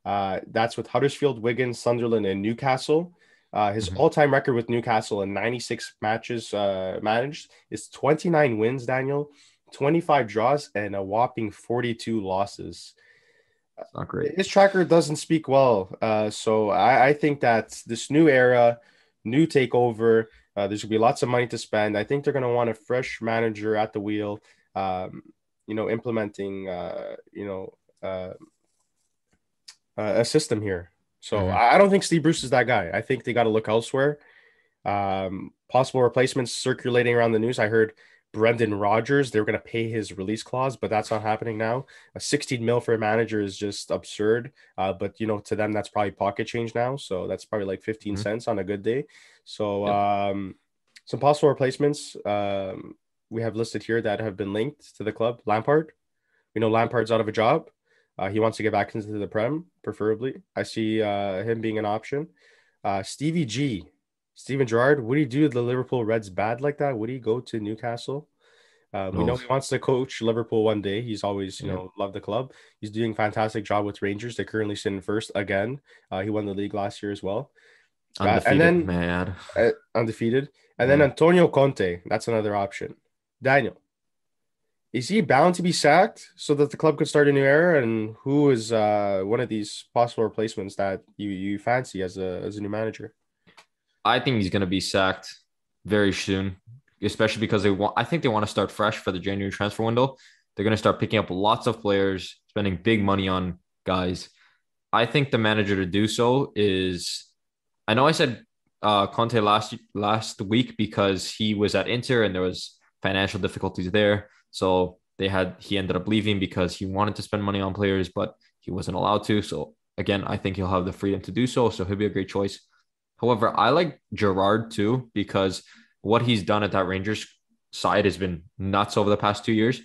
[0.04, 3.12] Uh, that's with Huddersfield, Wigan, Sunderland, and Newcastle.
[3.52, 3.98] Uh, his mm-hmm.
[3.98, 9.30] all-time record with Newcastle in 96 matches uh, managed is 29 wins, Daniel,
[9.72, 12.94] 25 draws, and a whopping 42 losses.
[13.78, 14.34] That's not great.
[14.36, 15.96] His tracker doesn't speak well.
[16.02, 18.80] Uh, so I, I, think that this new era,
[19.24, 21.96] new takeover, uh, there's gonna be lots of money to spend.
[21.96, 24.40] I think they're gonna want a fresh manager at the wheel.
[24.74, 25.22] Um,
[25.66, 28.32] you know, implementing, uh, you know, uh,
[29.96, 30.90] a system here.
[31.20, 31.56] So mm-hmm.
[31.56, 32.90] I don't think Steve Bruce is that guy.
[32.92, 34.18] I think they got to look elsewhere.
[34.84, 37.58] Um, possible replacements circulating around the news.
[37.58, 37.92] I heard
[38.32, 39.30] Brendan Rodgers.
[39.30, 41.86] They were going to pay his release clause, but that's not happening now.
[42.14, 44.52] A 16 mil for a manager is just absurd.
[44.76, 46.96] Uh, but you know, to them, that's probably pocket change now.
[46.96, 48.22] So that's probably like 15 mm-hmm.
[48.22, 49.06] cents on a good day.
[49.44, 50.56] So um,
[51.06, 52.94] some possible replacements um,
[53.30, 55.40] we have listed here that have been linked to the club.
[55.46, 55.92] Lampard.
[56.54, 57.70] We know Lampard's out of a job.
[58.18, 60.42] Uh, he wants to get back into the Prem, preferably.
[60.56, 62.28] I see uh, him being an option.
[62.82, 63.84] Uh, Stevie G,
[64.38, 66.96] Steven Gerrard, would he do the Liverpool Reds bad like that?
[66.96, 68.28] Would he go to Newcastle?
[68.94, 71.02] Um, we know he wants to coach Liverpool one day.
[71.02, 71.74] He's always, you yeah.
[71.74, 72.52] know, loved the club.
[72.80, 74.36] He's doing fantastic job with Rangers.
[74.36, 75.80] They currently sit in first again.
[76.08, 77.50] Uh, he won the league last year as well.
[78.20, 80.50] Undefeated, and then man, uh, undefeated.
[80.78, 80.96] And yeah.
[80.96, 82.02] then Antonio Conte.
[82.06, 82.94] That's another option.
[83.42, 83.76] Daniel,
[84.92, 87.82] is he bound to be sacked so that the club could start a new era?
[87.82, 92.40] And who is uh, one of these possible replacements that you you fancy as a
[92.44, 93.14] as a new manager?
[94.04, 95.34] I think he's going to be sacked
[95.84, 96.56] very soon,
[97.02, 97.94] especially because they want.
[97.96, 100.16] I think they want to start fresh for the January transfer window.
[100.54, 104.28] They're going to start picking up lots of players, spending big money on guys.
[104.92, 107.24] I think the manager to do so is.
[107.86, 108.42] I know I said
[108.82, 113.90] uh, Conte last last week because he was at Inter and there was financial difficulties
[113.90, 114.28] there.
[114.50, 118.08] So they had he ended up leaving because he wanted to spend money on players,
[118.08, 119.42] but he wasn't allowed to.
[119.42, 121.70] So again, I think he'll have the freedom to do so.
[121.70, 122.60] So he'll be a great choice.
[123.20, 125.62] However, I like Gerrard too because
[126.02, 127.26] what he's done at that Rangers
[127.72, 129.80] side has been nuts over the past two years.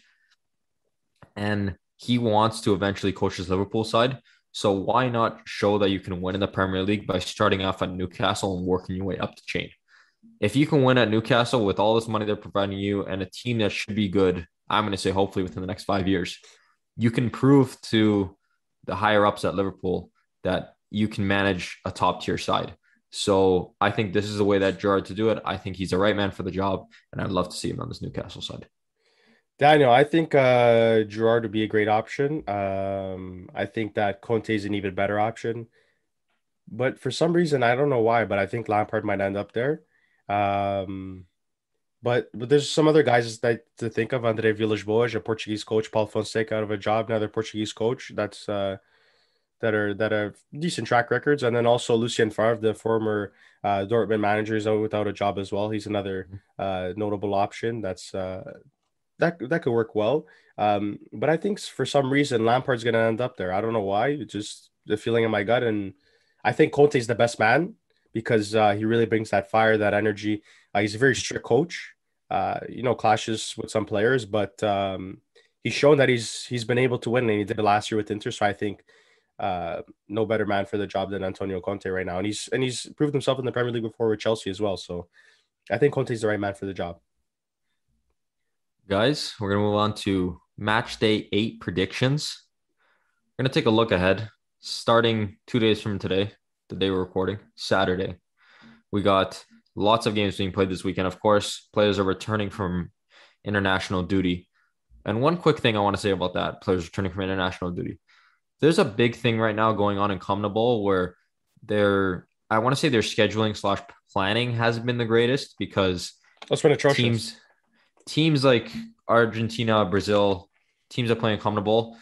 [1.35, 4.19] And he wants to eventually coach his Liverpool side.
[4.51, 7.81] So why not show that you can win in the Premier League by starting off
[7.81, 9.69] at Newcastle and working your way up the chain?
[10.39, 13.25] If you can win at Newcastle with all this money they're providing you and a
[13.25, 16.39] team that should be good I'm going to say hopefully within the next five years,
[16.97, 18.35] you can prove to
[18.85, 20.09] the higher ups at Liverpool
[20.43, 22.75] that you can manage a top tier side.
[23.15, 25.39] So I think this is the way that Gerrard to do it.
[25.45, 27.79] I think he's the right man for the job, and I'd love to see him
[27.79, 28.67] on this Newcastle side.
[29.59, 30.03] Daniel, I.
[30.03, 32.43] Think uh, Gerrard would be a great option.
[32.49, 35.67] Um, I think that Conte is an even better option.
[36.67, 39.51] But for some reason, I don't know why, but I think Lampard might end up
[39.51, 39.83] there.
[40.27, 41.25] Um,
[42.01, 44.25] but but there's some other guys that to think of.
[44.25, 48.11] Andre Villas-Boas, a Portuguese coach, Paul Fonseca out of a job, another Portuguese coach.
[48.15, 48.77] That's uh,
[49.63, 53.31] that are that have decent track records, and then also Lucien Favre, the former
[53.63, 55.69] uh, Dortmund manager, is out without a job as well.
[55.69, 56.27] He's another
[56.59, 57.81] uh, notable option.
[57.81, 58.59] That's uh,
[59.19, 60.27] that that could work well.
[60.57, 63.53] Um, but I think for some reason Lampard's going to end up there.
[63.53, 64.09] I don't know why.
[64.09, 65.93] It's just the feeling in my gut, and
[66.43, 67.75] I think Conte's the best man
[68.11, 70.43] because uh, he really brings that fire, that energy.
[70.73, 71.93] Uh, he's a very strict coach.
[72.29, 75.21] Uh, you know, clashes with some players, but um,
[75.63, 77.97] he's shown that he's he's been able to win, and he did it last year
[77.97, 78.31] with Inter.
[78.31, 78.83] So I think
[79.39, 82.61] uh, no better man for the job than Antonio Conte right now, and he's and
[82.61, 84.77] he's proved himself in the Premier League before with Chelsea as well.
[84.77, 85.07] So
[85.71, 86.99] I think Conte's the right man for the job.
[88.87, 92.43] Guys, we're gonna move on to match day eight predictions.
[93.37, 96.31] We're gonna take a look ahead, starting two days from today,
[96.69, 98.15] the day we're recording, Saturday.
[98.91, 99.43] We got
[99.75, 101.07] lots of games being played this weekend.
[101.07, 102.91] Of course, players are returning from
[103.43, 104.47] international duty.
[105.05, 107.99] And one quick thing I want to say about that players returning from international duty.
[108.63, 111.17] There's a big thing right now going on in CONMEBOL where
[111.63, 113.81] they're, I want to say their scheduling slash
[114.13, 116.13] planning hasn't been the greatest because
[116.47, 116.95] That's been atrocious.
[116.97, 117.35] teams,
[118.07, 118.71] teams like
[119.05, 120.49] Argentina, Brazil,
[120.89, 121.97] teams that play in CONMEBOL,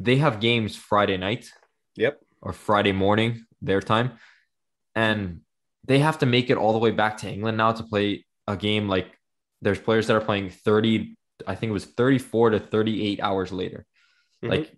[0.00, 1.48] they have games Friday night
[1.94, 2.18] Yep.
[2.42, 4.18] or Friday morning their time,
[4.96, 5.42] and
[5.84, 8.56] they have to make it all the way back to England now to play a
[8.56, 8.88] game.
[8.88, 9.16] Like
[9.62, 13.86] there's players that are playing 30, I think it was 34 to 38 hours later.
[14.42, 14.48] Mhm.
[14.50, 14.76] Like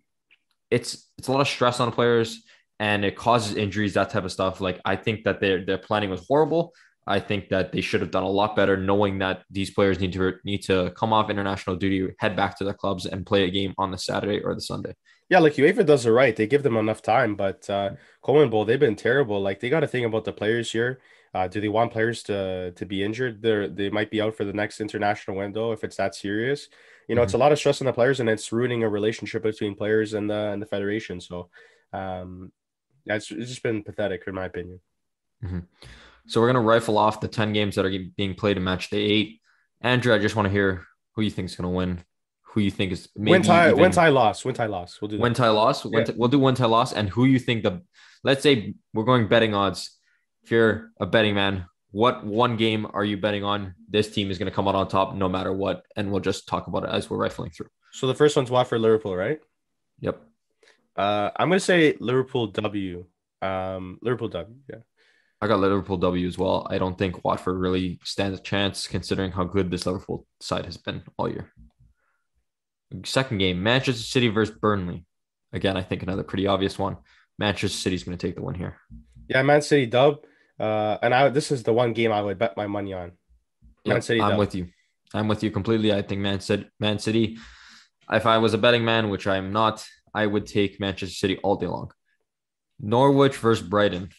[0.70, 2.42] it's it's a lot of stress on players
[2.78, 4.60] and it causes injuries, that type of stuff.
[4.60, 6.72] Like I think that their their planning was horrible.
[7.06, 10.12] I think that they should have done a lot better, knowing that these players need
[10.14, 13.50] to need to come off international duty, head back to their clubs, and play a
[13.50, 14.94] game on the Saturday or the Sunday.
[15.28, 16.34] Yeah, like UEFA does it right.
[16.34, 17.90] They give them enough time, but uh
[18.24, 19.40] CONMEBOL, they've been terrible.
[19.40, 21.00] Like they got to think about the players here.
[21.34, 23.42] Uh, do they want players to to be injured?
[23.42, 26.68] They they might be out for the next international window if it's that serious.
[27.08, 29.42] You know, it's a lot of stress on the players, and it's ruining a relationship
[29.44, 31.20] between players and the and the federation.
[31.20, 31.48] So,
[31.92, 32.50] um,
[33.04, 34.80] yeah, it's, just been pathetic, in my opinion.
[36.26, 38.98] So we're gonna rifle off the ten games that are being played in match day
[39.02, 39.40] eight.
[39.80, 42.02] Andrew, I just want to hear who you think is gonna win,
[42.42, 45.00] who you think is maybe win tie, even- win tie, loss, win tie, loss.
[45.00, 45.22] We'll do that.
[45.22, 45.84] win tie loss.
[45.84, 46.02] Yeah.
[46.04, 47.82] tie- we'll do win tie loss, and who you think the
[48.24, 49.96] let's say we're going betting odds.
[50.42, 51.66] If you're a betting man,
[51.96, 53.74] what one game are you betting on?
[53.88, 56.46] This team is going to come out on top no matter what, and we'll just
[56.46, 57.70] talk about it as we're rifling through.
[57.90, 59.40] So the first one's Watford, Liverpool, right?
[60.00, 60.20] Yep.
[60.94, 63.06] Uh, I'm gonna say Liverpool W.
[63.40, 64.56] Um, Liverpool W.
[64.68, 64.80] Yeah.
[65.40, 66.66] I got Liverpool W as well.
[66.68, 70.76] I don't think Watford really stands a chance considering how good this Liverpool side has
[70.76, 71.50] been all year.
[73.06, 75.06] Second game, Manchester City versus Burnley.
[75.54, 76.98] Again, I think another pretty obvious one.
[77.38, 78.76] Manchester City's going to take the win here.
[79.28, 80.18] Yeah, Man City dub.
[80.58, 83.12] Uh, and I this is the one game I would bet my money on.
[83.86, 84.68] Man Yep, City I'm with you.
[85.14, 85.92] I'm with you completely.
[85.92, 87.38] I think Man City, Man City.
[88.10, 91.56] If I was a betting man, which I'm not, I would take Manchester City all
[91.56, 91.90] day long.
[92.80, 94.10] Norwich versus Brighton.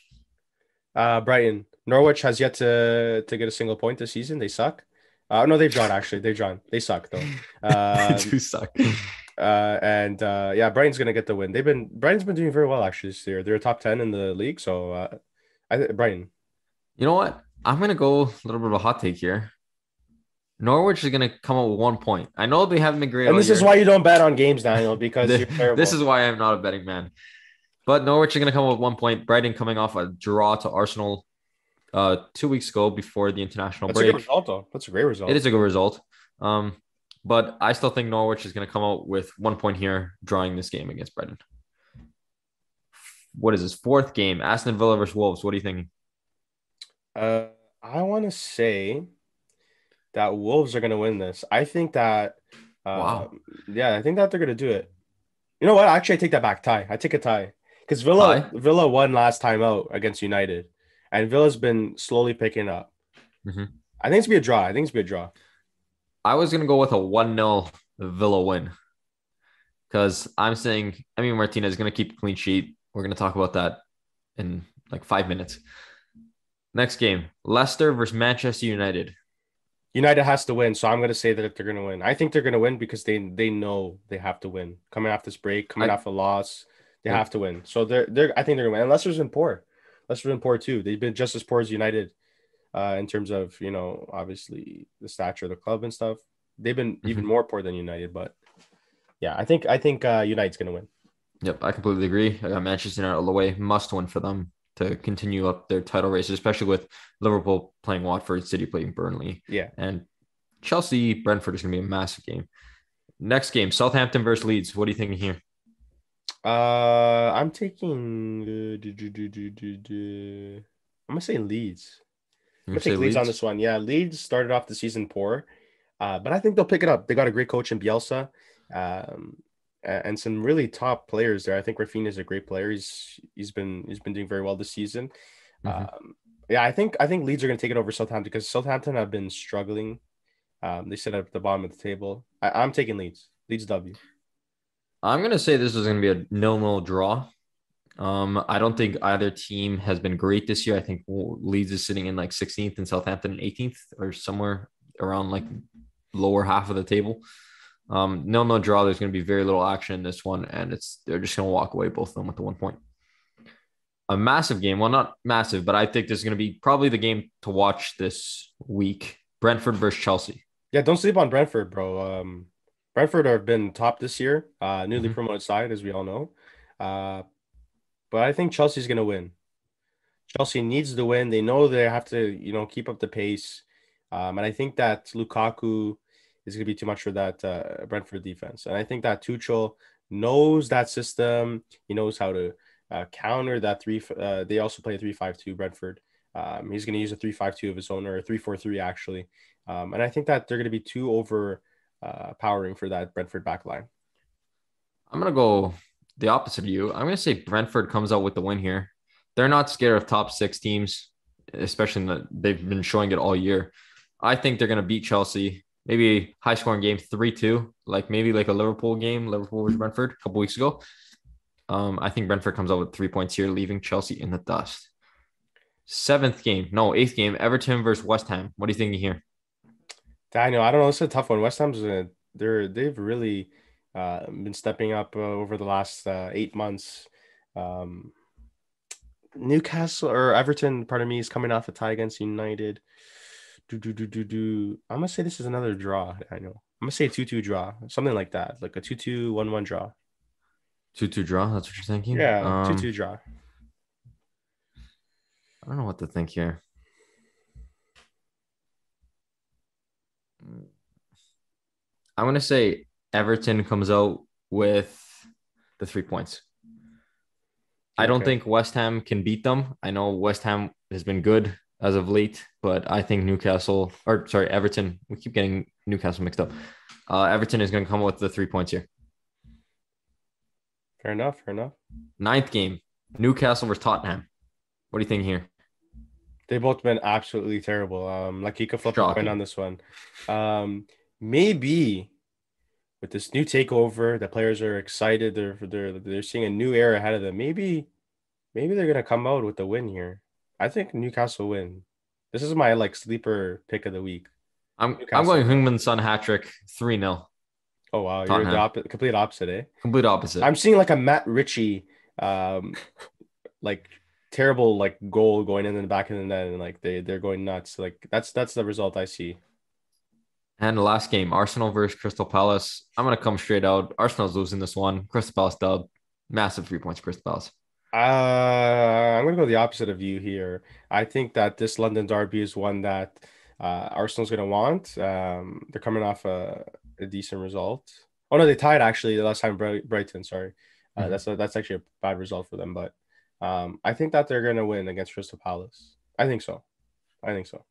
[0.96, 1.66] Uh, Brighton.
[1.86, 4.40] Norwich has yet to to get a single point this season.
[4.40, 4.84] They suck.
[5.30, 6.22] Uh, no, they've drawn actually.
[6.22, 6.62] They've drawn.
[6.72, 7.24] They suck though.
[7.64, 8.76] Um, do suck.
[9.38, 11.52] uh, and uh, yeah, Brighton's gonna get the win.
[11.52, 13.44] They've been Brighton's been doing very well actually this year.
[13.44, 14.60] They're a top ten in the league.
[14.60, 15.18] So uh,
[15.70, 16.30] I th- Brighton.
[16.96, 17.42] You know what?
[17.66, 19.52] I'm gonna go a little bit of a hot take here.
[20.60, 22.30] Norwich is gonna come up with one point.
[22.36, 23.28] I know they haven't been great.
[23.28, 25.78] And this is why you don't bet on games, Daniel, because This, you're terrible.
[25.78, 27.12] this is why I'm not a betting man.
[27.86, 29.26] But Norwich is gonna come up with one point.
[29.28, 31.26] Brighton coming off a draw to Arsenal
[31.94, 34.12] uh two weeks ago before the international That's a break.
[34.12, 34.68] good result though.
[34.74, 35.30] That's a great result.
[35.30, 36.02] It is a good result.
[36.42, 36.76] Um,
[37.24, 40.56] but I still think Norwich is going to come out with one point here, drawing
[40.56, 41.38] this game against Brighton.
[43.40, 44.42] What is this fourth game?
[44.42, 45.44] Aston Villa versus Wolves.
[45.44, 45.90] What are you thinking?
[47.16, 47.48] Uh,
[47.82, 49.04] I want to say
[50.14, 51.44] that Wolves are going to win this.
[51.52, 52.36] I think that.
[52.86, 53.32] Uh, Wow.
[53.68, 54.92] Yeah, I think that they're going to do it.
[55.60, 55.88] You know what?
[55.88, 56.64] Actually, I take that back.
[56.64, 56.86] Tie.
[56.90, 58.58] I take a tie because Villa Tie?
[58.60, 60.68] Villa won last time out against United,
[61.12, 62.94] and Villa's been slowly picking up.
[63.46, 63.70] Mhm.
[64.00, 64.62] I think it's gonna be a draw.
[64.62, 65.30] I think it's gonna be a draw.
[66.24, 67.70] I was going to go with a 1 0
[68.00, 68.70] Villa win
[69.90, 72.77] because I'm saying, I mean, Martinez is going to keep a clean sheet.
[72.98, 73.82] We're going to talk about that
[74.40, 75.60] in like five minutes.
[76.74, 79.14] Next game Leicester versus Manchester United.
[79.94, 82.02] United has to win, so I'm gonna say that they're gonna win.
[82.02, 84.78] I think they're gonna win because they they know they have to win.
[84.92, 86.66] Coming off this break, coming I- off a loss,
[87.04, 87.18] they Yeah.
[87.18, 87.62] have to win.
[87.66, 88.82] So they're they're I think they're gonna win.
[88.82, 89.64] And Leicester's been poor.
[90.10, 90.82] Leicester's been poor too.
[90.82, 92.14] They've been just as poor as United,
[92.74, 96.18] uh, in terms of you know obviously the stature of the club and stuff.
[96.58, 97.28] They've been even Mhm.
[97.28, 98.36] more poor than United, but
[99.20, 100.88] yeah, I think I think uh, United's gonna win.
[101.42, 102.32] Yep, I completely agree.
[102.32, 103.56] Got Manchester United all the way.
[103.58, 106.88] Must win for them to continue up their title race, especially with
[107.22, 110.06] Liverpool playing Watford, City playing Burnley, Yeah, and
[110.62, 112.48] Chelsea Brentford is going to be a massive game.
[113.20, 114.76] Next game, Southampton versus Leeds.
[114.76, 115.42] What are you thinking here?
[116.46, 118.44] uh, I'm taking.
[118.44, 120.64] Uh, do, do, do.
[121.10, 122.02] I'm gonna say Leeds.
[122.68, 123.60] I'm gonna take say Leeds on this one.
[123.60, 125.46] Yeah, Leeds started off the season poor,
[126.00, 127.08] uh, but I think they'll pick it up.
[127.08, 128.30] They got a great coach in Bielsa,
[128.74, 129.38] um,
[129.88, 131.58] and some really top players there.
[131.58, 132.72] I think Raphinha is a great player.
[132.72, 135.12] He's he's been he's been doing very well this season.
[135.66, 135.94] Mhm.
[135.94, 136.16] Um,
[136.50, 138.96] yeah, I think I think Leeds are going to take it over Southampton because Southampton
[138.96, 140.00] have been struggling.
[140.64, 142.26] Um, they sit at the bottom of the table.
[142.42, 143.30] I, I'm taking Leeds.
[143.50, 143.94] Leeds W.
[145.04, 147.28] I'm gonna say this is gonna be a nil-nil draw.
[148.00, 150.78] Um, I don't think either team has been great this year.
[150.78, 154.70] I think Leeds is sitting in like 16th and Southampton in 18th or somewhere
[155.00, 155.44] around like
[156.14, 157.22] lower half of the table.
[157.90, 158.84] Um, nil-nil draw.
[158.84, 161.74] There's gonna be very little action in this one, and it's they're just gonna walk
[161.74, 162.78] away both of them with the one point.
[164.10, 164.80] A massive game.
[164.80, 167.98] Well, not massive, but I think this is gonna be probably the game to watch
[167.98, 169.18] this week.
[169.40, 170.44] Brentford versus Chelsea.
[170.72, 172.20] Yeah, don't sleep on Brentford, bro.
[172.22, 172.48] Um,
[172.94, 175.14] Brentford have been top this year, uh, newly Mhm.
[175.14, 176.32] promoted side, as we all know.
[176.80, 177.24] Uh,
[178.10, 179.32] but I think Chelsea's gonna win.
[180.36, 181.30] Chelsea needs to win.
[181.30, 183.64] They know they have to, you know, keep up the pace.
[184.12, 185.98] Um, and I think that Lukaku
[186.48, 188.66] is gonna be too much for that uh, Brentford defense.
[188.66, 189.76] And I think that Tuchel
[190.10, 191.64] knows that system.
[191.88, 192.54] He knows how to
[192.90, 194.02] uh, counter that three.
[194.20, 196.00] Uh, they also play a three-five-two Brentford.
[196.34, 199.28] Um, he's gonna use a three-five-two of his own or a three-four-three actually.
[199.68, 203.44] Um, and I think that they're going to be too overpowering uh, for that Brentford
[203.44, 203.84] back line.
[205.12, 205.74] I'm gonna go
[206.18, 206.94] the opposite of you.
[206.94, 208.92] I'm gonna say Brentford comes out with the win here.
[209.36, 211.10] They're not scared of top six teams,
[211.54, 213.74] especially the, they've been showing it all year.
[214.22, 215.66] I think they're gonna beat Chelsea.
[215.88, 220.12] Maybe high scoring game, three two, like maybe like a Liverpool game, Liverpool versus Brentford
[220.12, 220.82] a couple weeks ago.
[221.70, 224.90] Um, I think Brentford comes out with three points here, leaving Chelsea in the dust.
[225.86, 228.54] Seventh game, no, eighth game, Everton versus West Ham.
[228.58, 229.24] What are you thinking here?
[230.32, 230.90] Daniel, I don't know.
[230.90, 231.42] It's a tough one.
[231.42, 232.04] West Ham's uh,
[232.36, 233.50] they're they've really
[233.96, 237.08] uh, been stepping up uh, over the last uh, eight months.
[237.56, 238.12] Um,
[239.36, 242.82] Newcastle or Everton, pardon me, is coming off a tie against United.
[243.70, 244.80] Do do do do do.
[244.90, 246.16] I'm gonna say this is another draw.
[246.32, 246.62] I know.
[246.82, 249.64] I'm gonna say two two draw, something like that, like a two two one one
[249.66, 249.92] draw.
[250.96, 251.54] Two two draw.
[251.54, 252.18] That's what you're thinking.
[252.18, 253.18] Yeah, two Um, two draw.
[255.64, 256.62] I don't know what to think here.
[262.18, 265.04] I'm gonna say Everton comes out with
[265.80, 266.42] the three points.
[267.98, 268.26] I don't Okay.
[268.26, 269.76] think West Ham can beat them.
[269.82, 274.28] I know West Ham has been good as of late, but I think Newcastle or
[274.28, 275.00] sorry, Everton.
[275.10, 276.52] We keep getting Newcastle mixed up.
[277.10, 278.88] Uh, Everton is going to come with the three points here.
[281.02, 281.40] Fair enough.
[281.46, 281.74] Fair enough.
[282.20, 282.80] Ninth game,
[283.18, 284.28] Newcastle versus Tottenham.
[284.90, 285.50] What do you think here?
[286.48, 288.08] They've both been absolutely terrible.
[288.08, 289.80] Um, like you could flip a coin on this one.
[290.30, 290.86] Um,
[291.20, 292.10] maybe
[293.02, 295.36] with this new takeover, the players are excited.
[295.36, 297.38] They're they're they're seeing a new era ahead of them.
[297.38, 297.88] Maybe,
[298.56, 300.22] maybe they're gonna come out with the win here.
[300.60, 301.84] I think Newcastle win.
[302.34, 304.28] This is my like sleeper pick of the week.
[304.78, 307.28] I'm I'm going Heung-min Son hat trick 3 0.
[307.94, 309.62] Oh wow, you're the opposite, complete opposite, eh?
[309.82, 310.44] Complete opposite.
[310.44, 311.86] I'm seeing like a Matt Ritchie,
[312.20, 312.76] um,
[313.62, 313.88] like
[314.30, 317.46] terrible like goal going in the back of the net, and like they they're going
[317.46, 317.80] nuts.
[317.80, 319.38] Like that's that's the result I see.
[320.60, 322.86] and the last game, Arsenal versus Crystal Palace.
[322.98, 323.94] I'm gonna come straight out.
[323.98, 325.06] Arsenal's losing this one.
[325.06, 325.88] Crystal Palace dub.
[326.30, 327.52] Massive three points, Crystal Palace.
[327.94, 327.98] Uh,
[329.18, 330.64] I'm gonna go the opposite of you here.
[330.92, 333.20] I think that this London derby is one that
[333.60, 334.98] uh, Arsenal's gonna want.
[334.98, 336.64] Um, they're coming off a,
[337.00, 337.90] a decent result.
[338.30, 340.24] Oh no, they tied actually the last time Bright- Brighton.
[340.24, 340.54] Sorry,
[340.98, 341.10] uh, Mhm.
[341.10, 342.74] that's a, that's actually a bad result for them.
[342.74, 342.94] But
[343.42, 345.96] um, I think that they're gonna win against Crystal Palace.
[346.20, 346.64] I think so.
[347.24, 347.64] I think so.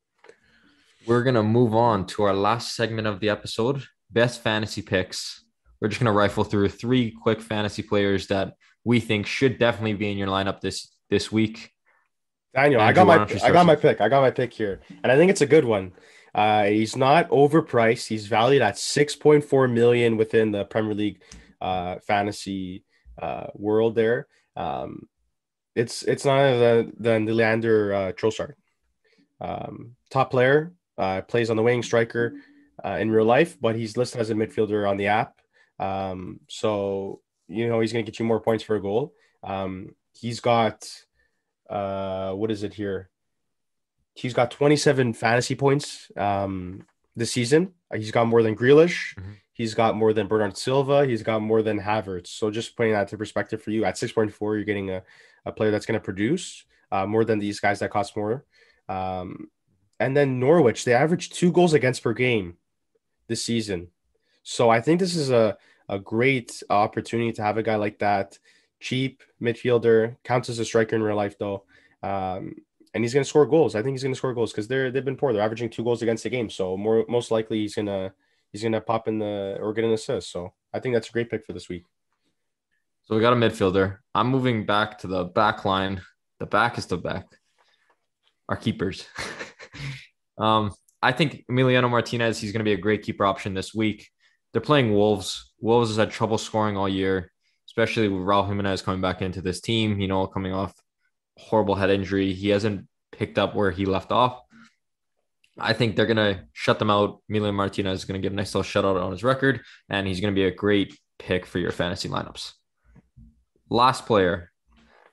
[1.05, 3.83] We're gonna move on to our last segment of the episode.
[4.09, 5.43] Best fantasy picks.
[5.79, 8.53] We're just gonna rifle through three quick fantasy players that
[8.87, 11.73] we think should definitely be in your lineup this this week.
[12.55, 13.99] Daniel, I got my I got my pick.
[13.99, 15.91] I got my pick here, and I think it's a good one.
[16.33, 18.07] Uh, he's not overpriced.
[18.07, 21.21] He's valued at six point four million within the Premier League
[21.59, 22.85] uh, fantasy
[23.21, 23.93] uh, world.
[23.93, 25.09] There, um,
[25.75, 28.53] it's it's none other than than Leandro uh, Trossard,
[29.41, 30.73] um, top player.
[30.97, 32.35] Uh, plays on the wing striker
[32.83, 35.33] uh, in real life, but he's listed as a midfielder on the app.
[35.77, 39.13] Um, so you know he's going to get you more points for a goal.
[39.43, 40.89] Um, he's got
[41.69, 43.09] uh, what is it here?
[44.13, 46.83] He's got 27 fantasy points um,
[47.15, 47.73] this season.
[47.95, 49.15] He's got more than Grealish.
[49.15, 49.35] Mhm.
[49.53, 51.05] He's got more than Bernardo Silva.
[51.05, 52.27] He's got more than Havertz.
[52.27, 55.01] So just putting that to perspective for you, at 6.4, you're getting a,
[55.45, 58.45] a player that's going to produce uh, more than these guys that cost more.
[58.87, 59.49] Um,
[59.99, 62.57] and then Norwich, they average two goals against per game
[63.27, 63.87] this season.
[64.43, 65.57] So I think this is a,
[65.89, 68.37] a great opportunity to have a guy like that,
[68.79, 71.63] cheap midfielder, counts as a striker in real life though.
[72.03, 72.55] Um,
[72.93, 73.75] and he's going to score goals.
[73.75, 75.33] I think he's going to score goals because they're they've been poor.
[75.33, 78.13] They're averaging two goals against the game, so more most likely he's gonna
[78.51, 80.31] he's gonna pop in the or get an assist.
[80.31, 81.83] So I think that's a great pick for this week.
[83.03, 83.99] So we got a midfielder.
[84.15, 86.01] I'm moving back to the back line.
[86.39, 87.25] The back is the back.
[88.49, 89.05] Our keepers.
[90.37, 94.09] um, I think Emiliano Martinez, he's going to be a great keeper option this week.
[94.51, 95.53] They're playing Wolves.
[95.59, 97.31] Wolves has had trouble scoring all year,
[97.67, 100.73] especially with Raul Jimenez coming back into this team, you know, coming off
[101.37, 102.33] horrible head injury.
[102.33, 104.41] He hasn't picked up where he left off.
[105.59, 107.21] I think they're going to shut them out.
[107.31, 110.21] Emiliano Martinez is going to get a nice little shutout on his record, and he's
[110.21, 112.53] going to be a great pick for your fantasy lineups.
[113.69, 114.51] Last player.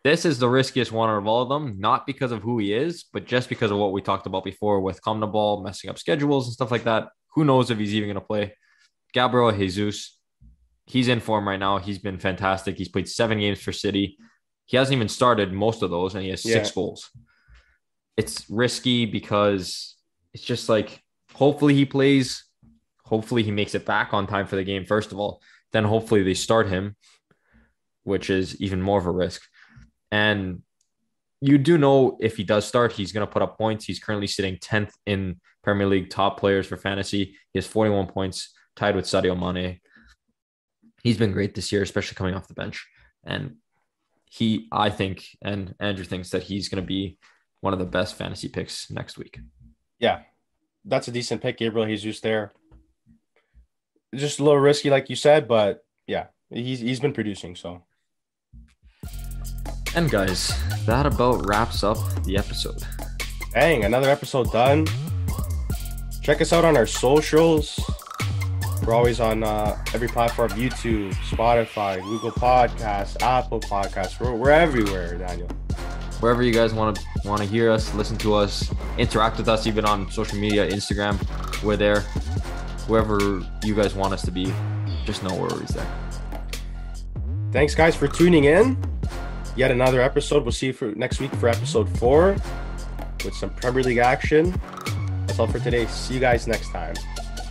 [0.03, 3.05] This is the riskiest one of all of them, not because of who he is,
[3.11, 6.47] but just because of what we talked about before with the ball, messing up schedules
[6.47, 7.09] and stuff like that.
[7.35, 8.55] Who knows if he's even going to play?
[9.15, 10.19] Gabriel Jesus.
[10.87, 11.79] He's in form right now.
[11.79, 12.77] He's been fantastic.
[12.77, 14.19] He's played seven games for City.
[14.67, 17.11] He hasn't even started most of those, and he has six goals.
[18.17, 19.97] It's risky because
[20.35, 21.03] it's just like
[21.33, 22.45] hopefully he plays.
[23.05, 25.41] Hopefully he makes it back on time for the game, first of all.
[25.73, 26.97] Then hopefully they start him,
[28.03, 29.43] which is even more of a risk.
[30.11, 30.62] And
[31.41, 33.85] you do know if he does start, he's going to put up points.
[33.85, 37.37] He's currently sitting 10th in Premier League top players for fantasy.
[37.53, 39.81] He has 41 points, tied with Sadio Mane.
[41.03, 42.87] He's been great this year, especially coming off the bench.
[43.25, 43.57] And
[44.31, 47.18] he, I think, and Andrew thinks that he's going to be
[47.61, 49.39] one of the best fantasy picks next week.
[49.99, 50.20] Yeah,
[50.85, 52.53] that's a decent pick, Gabriel Jesus there.
[54.14, 57.57] Just a little risky, like you said, but yeah, he's he's been producing.
[57.57, 57.83] So
[59.95, 60.53] And guys,
[60.87, 62.83] that about wraps up the episode.
[63.53, 64.87] dang, another episode done.
[66.22, 67.79] Check us out on our socials.
[68.87, 74.20] We're always on uh, every platform: YouTube, Spotify, Google Podcasts, Apple Podcasts.
[74.20, 75.49] We're, we're everywhere, Daniel.
[76.20, 79.66] wherever you guys want to want to hear us, listen to us, interact with us,
[79.66, 81.16] even on social media, Instagram,
[81.62, 82.01] we're there.
[82.89, 84.53] Wherever you guys want us to be,
[85.07, 85.87] just know we're always there.
[87.53, 88.76] Thanks, guys, for tuning in.
[89.57, 90.43] Yet another episode.
[90.43, 92.37] We'll see you for next week for episode four
[93.24, 94.61] with some Premier League action.
[95.26, 95.87] That's all for today.
[95.87, 96.95] See you guys next time.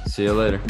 [0.05, 0.61] See you later.